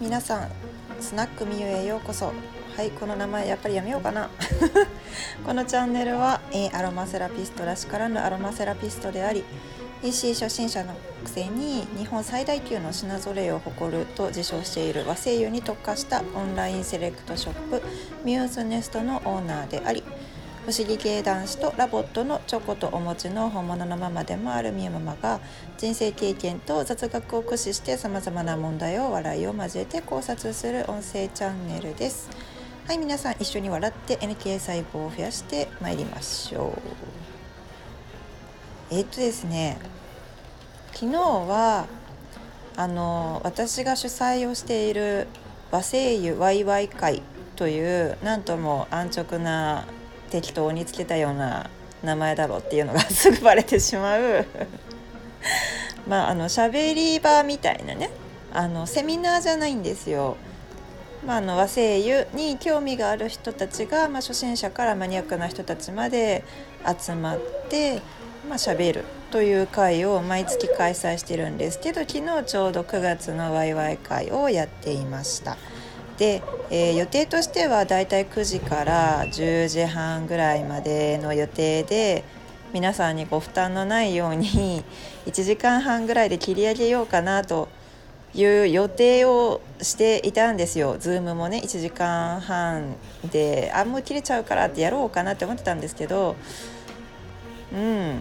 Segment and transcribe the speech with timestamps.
[0.00, 0.50] 皆さん
[1.00, 2.32] スナックみゆへようこそ。
[2.76, 4.28] はいこの名前やっぱりやめようかな。
[5.46, 9.44] このチャンネルは、え、アロマセラピストらしからぬアロマセラピストであり
[10.02, 17.82] EC 初心者のくせに日本最大級の品揃えを誇ると自称している和精油に特化したオンラインセレクトショップ
[18.24, 20.02] ミューズネストのオーナーであり
[20.64, 25.38] 不思議系男子とラボットのチョコとお餅の本物のママでもあるみゆママが
[25.76, 32.30] 人生経験と雑学を駆使してさまざまな問題を笑いを交えて考察する音声チャンネルです。
[32.86, 36.78] はい皆さん一緒に笑って NK 細胞を増やしてまいりましょ
[38.90, 38.94] う。
[38.94, 39.76] えっとですね
[40.94, 41.84] 昨日は
[42.76, 45.28] あの私が主催をしている
[45.70, 47.20] 和製油ワイワイ会
[47.56, 49.86] というなんとも安直な
[50.34, 51.70] 適当につけたような
[52.02, 54.44] 名前だろうっていうのが すぐバレてしまう
[56.08, 58.10] まああの喋り場みたいなね
[58.52, 60.36] あのセミナーじゃないんですよ。
[61.24, 66.44] まあ、の和製油に興味がある人たちが、まあ、初心者からマニアックな人たちまで
[67.00, 67.38] 集まっ
[67.70, 68.02] て、
[68.46, 75.56] まあ、喋るという会を毎月開催してるんですけど昨日ちょうど9月のワイワイ会をやっていました。
[76.18, 82.24] で、えー、予定としてはだいたい9時から10時半ぐらいまでの予定で
[82.72, 84.84] 皆さんにご負担のないように
[85.26, 87.68] 1時間半ぐらいで切り上げようかなと
[88.34, 90.96] いう予定をしていたんですよ。
[90.98, 92.96] ズームもね1時間半
[93.30, 96.34] であもう切れちゃうからってやろうかなって思ってたんですけど
[97.72, 98.20] うん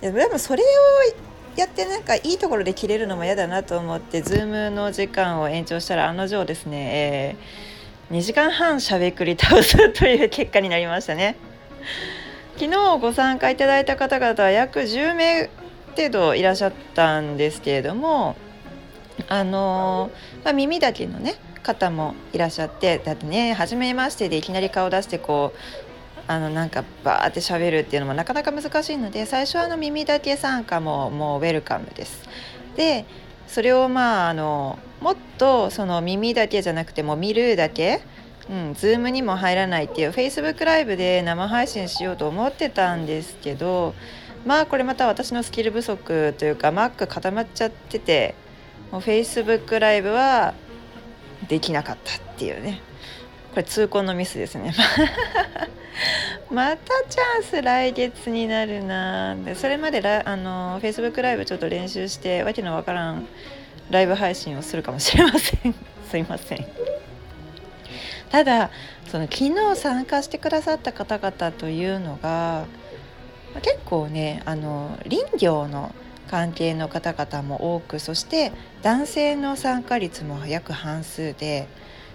[0.00, 0.66] でもそれを
[1.56, 7.36] やってなんかいいところで切れるのも嫌だなと思ってズームの時間を延長したら案の定ですね、
[8.10, 11.36] えー、2時間半しゃべくり倒すという結果になりましたね。
[12.56, 15.50] 昨日ご参加いただいた方々は約10名
[15.96, 18.36] 程度いらっしゃったんですけれども
[19.28, 25.89] あのー、まあ、耳だけのね方もいらっしゃってだってね初めましてでいきなり顔出してこう
[26.30, 32.22] あのなんかバーって喋るっていうのもなかなか難しいので最初はあの耳だけ参加ももうウェルカムです。
[32.76, 33.04] で
[33.48, 38.00] それをまああのもっとその耳だけじゃなくても見るだけ
[38.48, 43.94] うん、Zoom にも入らないっていう Facebook ライブで生配信しようと思ってたんですけど
[44.44, 48.34] まあこれまた私のスキル不足というか Mac 固まっちゃってて
[48.90, 50.54] もう Facebook ライブは
[51.48, 52.80] できなかったっていうね
[53.50, 54.74] これ痛恨のミスですね
[56.50, 63.26] またチャンス来月になるなでそれまでラあの Facebook ライブちょっと練習してわけのわからん
[63.90, 65.74] ライブ配信をするかもしれません。
[66.08, 66.66] すいません。
[68.30, 68.70] ただ
[69.08, 72.66] その昨日参加してくださった方々というのが
[73.62, 75.92] 結構ねあの林業の
[76.30, 81.66] 関係の方々も多くそして男性の参加率も約半数で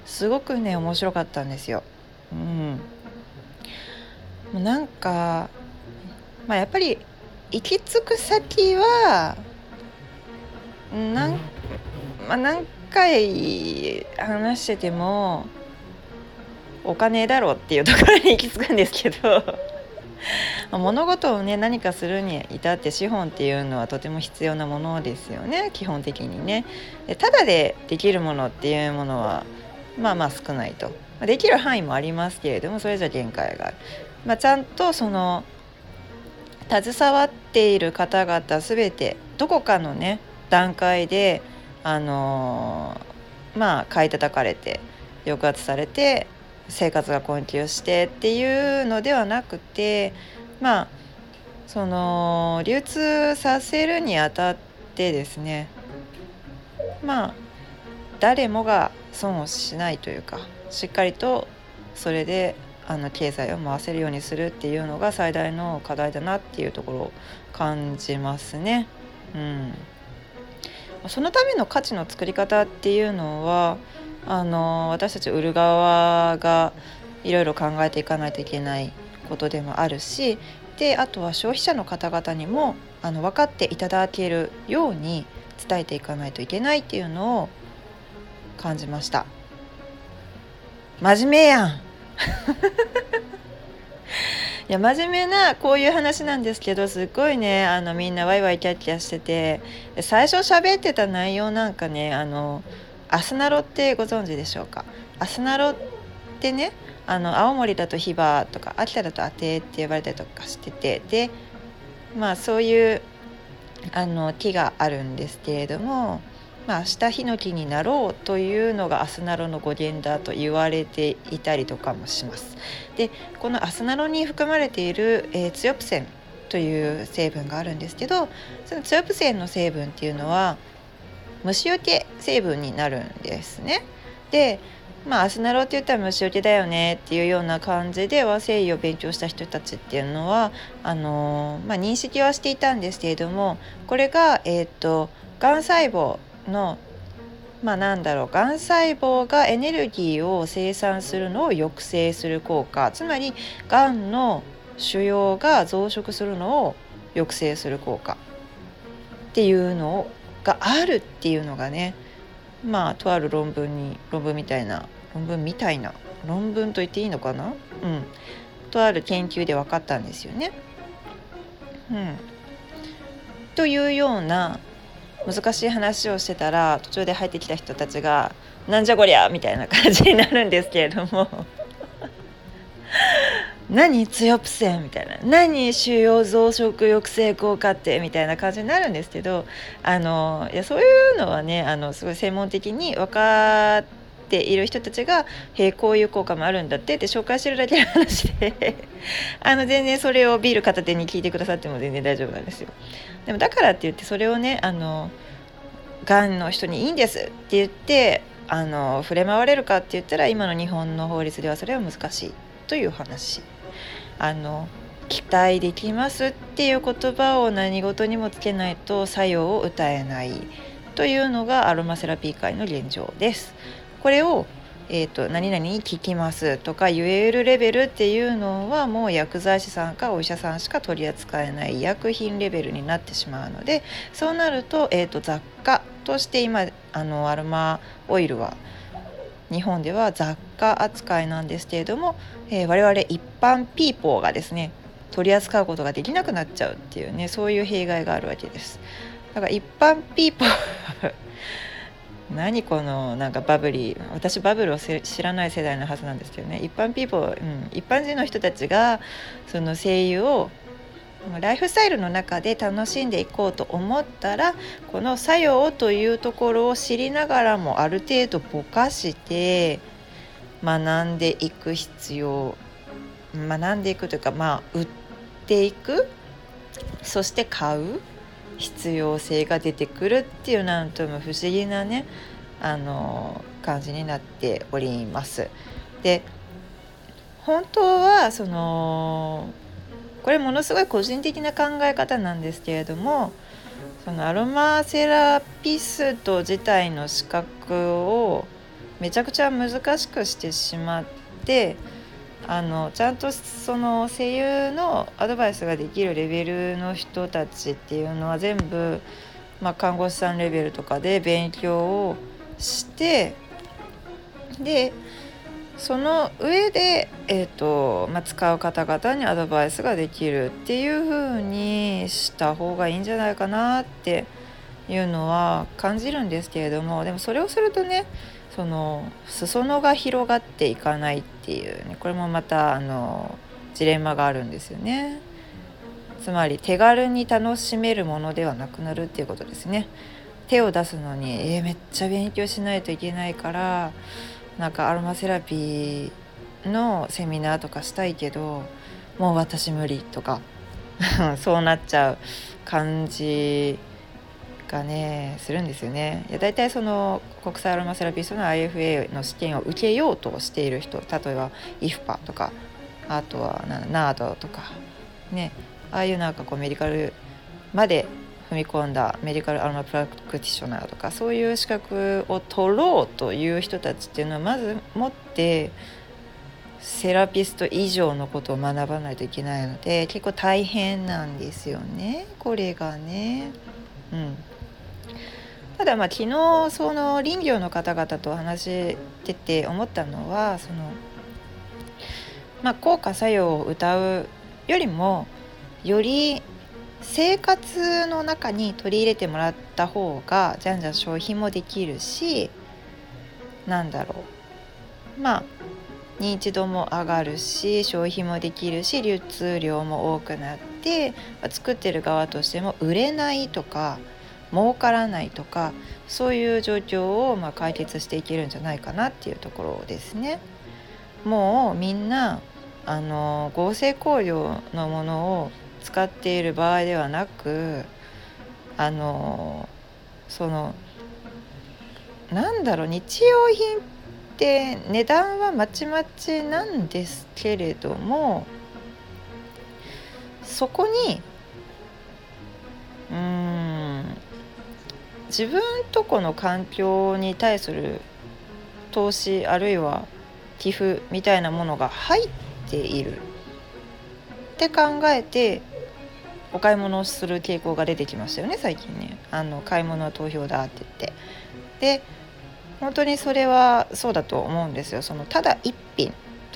[0.06, 1.84] すごくね面白かったんですよ。
[2.31, 2.79] うん、
[4.60, 5.50] なんか、
[6.48, 6.98] まあ、やっぱり
[7.52, 9.38] 行き着く先は
[10.92, 11.32] なん、
[12.28, 15.46] まあ、何回話してても
[16.84, 19.44] お金だろうっていうところに行き着くんですけど
[20.72, 26.66] 物事をね何かするに至って資本っていうのはとても必要なものですよね基本的にね。
[27.08, 29.44] でただでできるものっていうものは
[30.00, 33.76] まあまあ少ないとできる範囲もありますけれどもそれじゃ限界がある、
[34.25, 35.44] まあ、ちゃんとその
[36.69, 40.19] 携わっている方々全てどこかのね
[40.50, 41.41] 段階で
[41.84, 44.80] あのー、まあ買い叩かれて
[45.25, 46.28] 抑圧されて
[46.69, 50.14] 生活が困窮してっていうのではなくて
[50.59, 50.88] まあ
[51.68, 54.58] その流通させるにあたっ
[54.96, 55.68] てですね
[57.03, 57.34] まあ
[58.19, 60.40] 誰もが損をしないというか
[60.72, 61.47] しっかりと
[61.94, 62.56] それで
[62.88, 67.12] あの経済を回せるようにするっていうのが最大の課題だなっていうところを
[67.51, 68.87] 感じますね。
[69.34, 69.73] うん、
[71.08, 73.78] そのための価値の作り方っていうのは
[74.28, 76.73] あの私たち売る側が
[77.23, 78.93] いろいろ考えていかないといけない
[79.29, 80.38] ことでもあるし
[80.78, 85.26] であとは消費者の方々にもあの分かっていただけるように
[85.67, 87.49] 伝えていかないといけないっていうのを
[88.58, 89.26] 感じました。
[91.02, 91.84] 真面目やん。
[94.67, 99.62] いや真面目なこういう話なんですけどすっごいねあのみんなワイワイキャッキャしてて
[100.02, 102.64] 最初喋ってた内容なんかねあの
[103.09, 104.84] アスナロってご存知でしょうか？
[105.20, 105.76] アスナロっ
[106.40, 106.72] てね
[107.06, 111.29] あの青森だとヒバとか秋田だとアテって呼ばれたりとかしててで
[112.17, 113.02] まあそういう
[113.94, 116.22] あの木があるんですけれども
[116.67, 122.58] まあ、明日ヒノキになろうというのがアスナロの語源だと言われていたりとかもします。
[122.97, 126.08] でこのアスナロに含まれている、えー、ツヨプセン
[126.50, 128.29] という成分があるんですけど
[128.66, 130.58] そのツヨプセンの成分っていうのは
[131.44, 133.84] 虫除け成分になるんですね。
[134.32, 134.59] で
[135.08, 140.52] まあ、アスナロって言ったら虫除けだよねっていうような感じで和製油を勉強した人たちっていうのは
[140.82, 145.09] あのー、まあ、認識はしていたんですけれどもこれが、えーと、
[145.40, 146.17] がん細胞
[146.47, 146.78] の
[147.64, 153.34] まあなんだろうがん細胞がエネルギーを生産するのを抑制する効果つまり
[153.68, 154.44] がんの
[154.78, 156.76] 腫瘍が増殖するのを
[157.14, 158.16] 抑制する効果っ
[159.34, 160.08] ていうの
[160.44, 161.96] があるっていうのがね
[162.66, 165.94] まあとある論文に論文みたいな論文みたいな
[166.28, 167.53] 論文と言っていいのかな？
[167.84, 168.03] うん。
[168.72, 170.52] とある研究で分かったんですよね。
[171.90, 172.18] うん、
[173.56, 174.59] というような
[175.26, 178.34] 難しい話をしてたら途中で入ってきた人たちが
[178.68, 181.28] 「なんじゃこりゃ!」みたいな感じになるんですけれども
[183.70, 189.46] 何強プセンみたいな何腫瘍増殖抑制効果ってみたいな感じになるんですけど
[189.82, 190.84] あのいやそうい
[191.16, 195.26] うのはねあのすごい専門的に分かってている人たちが
[195.56, 198.76] 「へえこういう効果もあるんだって」って紹介してるだけの話で
[199.42, 202.70] あの全然それをビール片手に聞いてくださっても全然大丈夫なんですよ。
[203.26, 205.10] でもだからって言ってそれをねあの
[206.06, 212.34] がんの人にいいんですって言ってあの触れ回れるかって言ったら今の日本の法律ではそれは難しい
[212.68, 213.42] という話。
[214.18, 214.68] あの
[215.10, 220.32] 期待できますっていう言葉を何事にもつけないと作用を歌えない
[220.96, 223.54] というのがアロマセラピー界の現状です。
[224.05, 224.46] これを
[224.87, 233.81] えーと、何々に聞きますとか言えるレベルっていうのはもう薬剤師さんかお医者さんしか取り扱えない医薬品レベルになってしまうので
[234.13, 238.55] そうなると,、えーと、雑貨として今あのアロマオイルは
[239.49, 242.16] 日本では雑貨扱いなんですけれども、
[242.52, 244.69] えー、我々一般ピーポーがですね
[245.09, 248.79] 取り扱うことができなくなっちゃうっていうねそういう弊害があるわけです。
[249.34, 251.11] だから一般ピーポー
[252.34, 256.60] 何このなんかバブリー私バブルを知らない世代のはずなんですけどね。
[256.63, 259.00] 一般ピーポー、うん、一般人の人たちが
[259.48, 260.50] その声優を
[261.39, 264.54] ライフスタイルの中で楽しんでいこうと思ったら
[264.92, 269.80] この作用というところを知りながらもある程度ぼかして
[270.63, 272.56] 学んでいく必要
[273.36, 274.88] 学んでいくというかまあ売っ
[275.46, 276.08] ていく
[277.01, 278.01] そして買う。
[278.57, 282.05] 必要性が出てくるっていうなんとも不思議なね
[282.62, 285.50] あの感じになっております。
[286.03, 286.22] で
[287.43, 289.50] 本当はその
[290.24, 293.31] これものすごい個人的な考え方なんですけれども
[294.03, 298.48] そのアロマセラピスト自体の資格を
[299.00, 301.05] めちゃくちゃ難しくしてしまっ
[301.46, 301.75] て
[302.48, 309.01] あのちゃんとその声優のアドバイスができるレベルの人たちっていうのは全部、
[309.62, 312.15] まあ、看護師さんレベルとかで勉強を
[312.58, 313.36] して
[314.60, 314.93] で
[315.77, 324.25] その上で、えーとまあ、使う方々にアドバイスができるっていう風にした方がいいんじゃないかなって
[324.88, 328.05] いうのは感じるんですけれどもでもそれをするとね
[328.55, 333.38] その裾野が広がっていかないっていう、ね、これもまたあの
[333.74, 335.19] ジレンマがあるんですよね。
[336.21, 339.88] つまり手軽に楽しめるものではなくなるっていうことですね。
[340.47, 343.91] 手を出すのに、えー、めっちゃ勉強しないといけないから
[344.57, 346.12] なんかアロマセラピー
[346.69, 348.63] のセミナーとかしたいけど
[349.17, 350.39] もう私無理とか
[351.38, 352.17] そうなっちゃう
[352.63, 353.77] 感じ
[354.67, 356.25] がねするんですよね。
[356.29, 362.51] いや大体その国際アロマセラピストの IFA の試験を受けようとしている人例えば IFPA とか
[363.07, 364.63] あとはナードとか
[365.31, 365.51] ね
[365.91, 367.13] ああいうなんかこうメディカル
[367.74, 368.05] まで
[368.50, 375.72] 踏み込んだメディカルアロマプラクティショナーとかそういう資格を取ろうという人たちっていうのはまず持って
[376.79, 383.51] セラピスト以上のことを学ばないといけないので結構大変なんですよねこれがね。
[384.13, 384.38] うん、
[385.77, 390.91] ただまあ昨日その林業の方々と話してて思ったのはその、
[392.63, 394.27] まあ、効果作用を歌う
[394.67, 395.27] よりも
[395.84, 396.41] より
[397.01, 402.50] 生活の中に取り入れてもらった方がじゃんじゃん消費もできるし
[403.67, 404.15] なんだろ
[405.17, 405.22] う。
[405.22, 405.43] まあ
[406.19, 411.13] 認知度も上がるし消費もできるし流通量も多くなって
[411.50, 414.00] 作ってる側としても売れないとか
[414.51, 415.73] 儲からないとか
[416.07, 420.39] そういう状況をま解決していけるんじゃないかなっていうところですね。
[421.23, 422.39] もうみんな
[422.85, 425.51] あの合成香料のものを
[425.83, 427.83] 使っている場合ではなく
[428.77, 429.67] あの
[430.27, 430.75] その
[432.31, 433.81] なんだろう日用品っ
[434.37, 438.45] て値段はまちまちなんですけれども
[440.43, 441.21] そこに
[443.11, 443.54] うん
[445.38, 445.62] 自分
[445.92, 448.00] とこの環境に対する
[448.92, 450.08] 投資あるいは
[450.60, 452.30] 寄付みたいなものが入っ
[452.70, 453.18] ている。
[453.18, 455.62] って考えて
[456.54, 459.18] お買い物をする傾向が出てきましたよね最近ね。
[459.30, 461.13] あの買い物は投票だって言って。
[461.82, 462.01] で
[462.80, 465.01] 本当にそれはそうだと思うんですよ。
[465.01, 466.13] そのただ一品。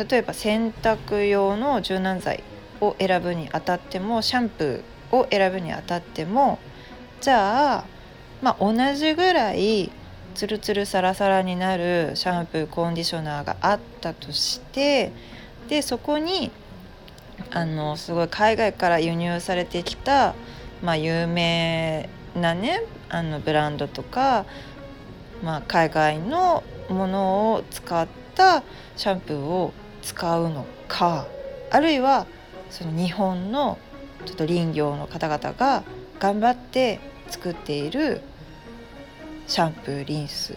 [0.10, 2.46] 例えば洗濯用の柔軟剤
[2.80, 6.60] を選ぶにあたってもシャンプーを選ぶにあたっても
[7.20, 7.99] じゃあ
[8.42, 9.92] まあ同じぐらい
[10.36, 15.12] ツルツルサラサラになるシャンプーコンディショナーがあったとして
[15.68, 16.52] でそこに
[17.52, 20.36] あのすごい海外から輸入されてきた、
[20.82, 24.46] まあ、有名なねあのブランドとか、
[25.44, 28.64] まあ、海外のものを使った
[28.96, 31.28] シャンプーを使うのか
[31.72, 32.28] あるいは
[32.70, 33.78] その日本の
[34.26, 35.84] ちょっと林業の方々が
[36.20, 38.22] 頑張って作っている
[39.50, 40.54] シャンプーリンス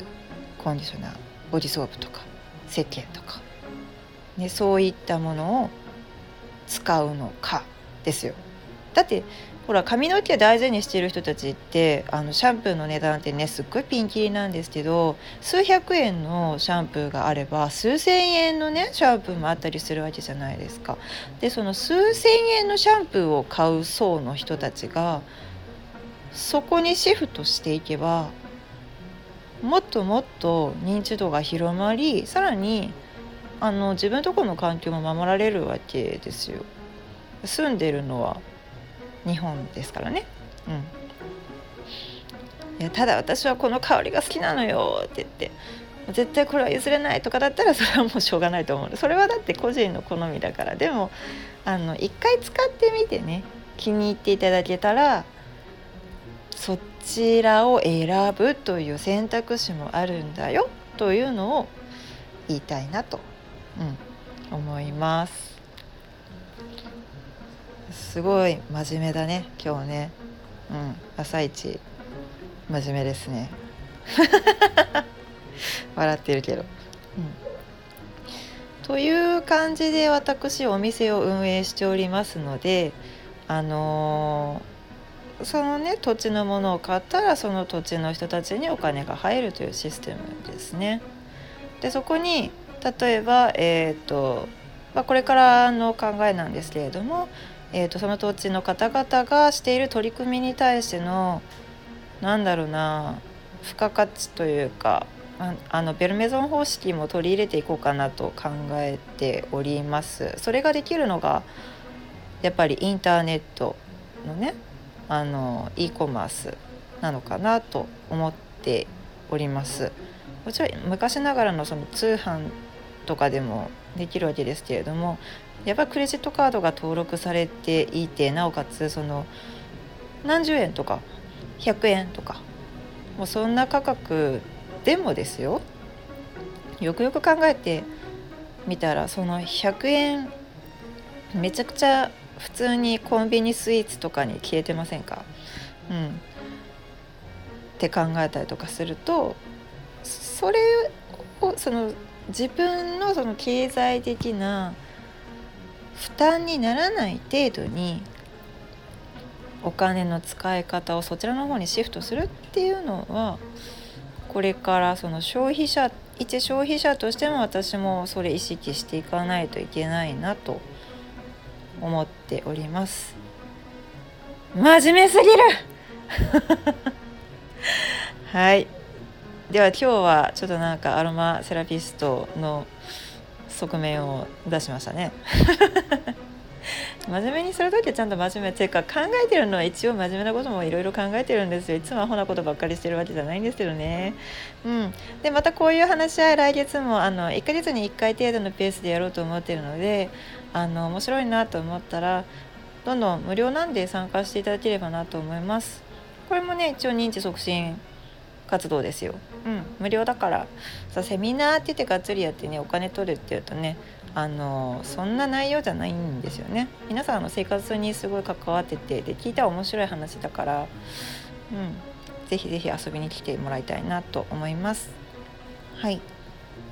[0.59, 1.17] コンディショナー
[1.51, 2.21] ボディソープとか
[2.69, 3.41] 石鹸とか、
[4.37, 5.71] ね、そういったものを
[6.67, 7.63] 使うのか
[8.05, 8.35] ですよ。
[8.93, 9.23] だって
[9.67, 20.99] ほら髪の毛大事にしている人たちってあのシャンプーの値段ってねすっごいピンキリなんですけど数百円のシャンプーがあれば数千円のねシャンプーもあったりするわけじゃないですか。
[21.41, 25.23] でその数千円のシャンプーを買う層の人たちが
[26.35, 28.29] そこにシフトしていけば
[29.63, 32.93] もっともっと認知度が広まりさらに
[33.61, 36.65] あの自分とこの環境も守られるわけですよ。
[37.45, 38.41] 住んでるのは
[39.25, 40.27] 日本ですからね。
[40.69, 40.71] う
[42.79, 45.03] ん、いやただ私はこの香りが好きなのよ。
[45.05, 45.51] って言って。
[46.11, 48.97] 絶対これは譲れないとかだったらそれはもうしょうがないと思う。
[48.97, 50.75] それはだって個人の好みだから。
[50.75, 51.13] でも
[51.65, 53.45] あの一回使ってみてね。
[53.77, 55.25] 気に入っていただけたら
[56.63, 61.67] そちらを選ぶという選択肢もあるんだよというのを
[62.47, 63.19] 言いたいなと
[64.51, 65.61] うん、思います。
[67.91, 70.11] すごい真面目だね今日ね。
[70.71, 70.95] うん。
[71.17, 71.81] 朝一
[72.71, 73.51] 真面目ですね。
[75.97, 76.67] 笑ってるけど、うん、
[78.85, 82.93] という感じで私お店を運営しておりますので
[83.49, 84.72] あのー、
[85.45, 91.01] そのね土地のものを買ったらその土地の人たちにお金が入るというシステムですね。
[91.81, 92.51] でそこに
[93.01, 94.49] 例えば、えーと
[94.95, 97.29] まあ、これからの考えなんですけれども、
[97.73, 101.43] えーと、その土地の方々がしている取り組みに対しての
[102.21, 103.19] なんだろうな
[103.63, 105.07] 付加価値というか
[105.71, 110.35] あのベルメゾン方式も取り入れていこうかなと考えております。
[110.37, 111.43] それができるのが
[112.43, 113.77] やっぱりインターネット
[114.27, 114.55] のね
[115.09, 116.57] あの e コマース
[117.01, 118.33] なのかなと思っ
[118.63, 118.87] て
[119.31, 119.93] おります。
[120.45, 122.49] もちろん昔ながらのその通販
[123.07, 125.19] とかでもできるわけですけれども
[125.65, 129.27] やっぱりクレジットカードが登録されていてなおかつその
[130.25, 131.01] 何十円とか
[131.59, 132.41] 100円とか
[133.17, 134.41] もうそんな価格
[134.85, 135.61] でもですよ
[136.81, 137.85] よくよく考えて
[138.67, 140.33] みたらその100円
[141.35, 142.11] めちゃくちゃ
[142.43, 145.25] 普通にコンビニスイーツとかに消えてませんか？
[145.91, 146.09] うん。
[146.09, 146.11] っ
[147.79, 149.35] て考えたりとかすると
[150.05, 150.59] それ
[151.41, 151.93] をその
[152.29, 154.75] 自分のその経済的な
[155.97, 158.03] 負担にならない程度に
[159.65, 163.39] お金の使い方をそちらの方にシフトするっていうのは
[164.29, 170.61] これからその消費者一消費者としても私もそれ意識していかないといけないなと
[171.83, 173.15] 思っております。
[174.55, 175.33] 真面目すぎる。
[178.33, 178.67] はい。
[179.51, 182.67] では今日はちょっとなんかアロマセラピストの
[183.49, 185.13] 側面を出しましたね。
[187.09, 191.77] 真面目にする時はちゃんと真面目っていうか考えてるのは一応真面目なこともいろいろ考えてるんですよ。
[191.77, 194.15] いつもアホなことばっかりしてるわけじゃないんですけどね。
[194.65, 194.95] うん。
[195.23, 200.11] でまたこういう話し合い来月もあの1ヶ月に1回程度のペースでやろうと思ってるので
[200.53, 202.25] あの面白いなと思ったら
[202.85, 205.83] どんどん無料なんで参加していただければなと思います
[206.29, 207.79] これもね一応認知促進
[208.53, 209.15] 活動ですよ。
[209.47, 210.47] うん、無料だから
[210.91, 213.79] さセミナーって言ってがっつりやってねお金取るっていうとね
[214.15, 216.69] あのそんな内容じゃないんですよね。
[216.87, 220.67] 皆さんの生活にすごい関わっててで聞いたら面白い話だから、
[221.51, 224.91] うん、ぜひぜひ遊びに来てもらいたいなと思います。
[225.79, 226.01] はい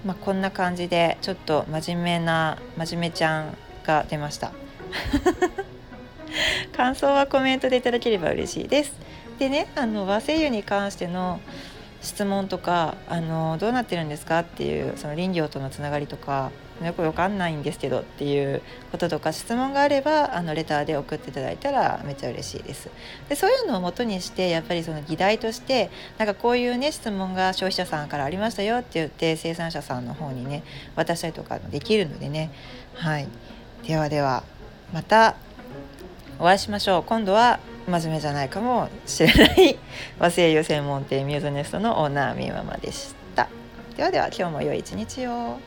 [0.05, 4.53] まあ、こんな感じでちょっと真面目な真面目ちゃんが出ました。
[6.77, 8.93] 感想はコメントでいただければ嬉しいです。
[9.39, 11.41] でねあの和製油に関しての
[12.03, 16.51] 質問とかあのどうなってるんですかっていうその林業とのつながりとか
[16.83, 22.89] よくわかんないんですけどっていうこととか質問があればあのレターで送っていただいたらめっちゃ嬉しいです。
[23.29, 30.63] でそういうのをもとにしてやっぱりその議題としてなんかこういうね質問が消費者さんからありましたよって言って生産者さんの方にね
[30.97, 32.51] 渡したりとかできるのでね
[32.95, 33.29] はい
[33.87, 34.45] ではでは
[34.93, 35.37] また
[36.39, 37.03] お会いしましょう。
[37.03, 39.79] 今度は真面目じゃないかもしれない
[40.19, 43.49] 和製油専門店ミューズネストのオーナーみーママでした。
[43.97, 45.59] ではでは今日も良い一日を。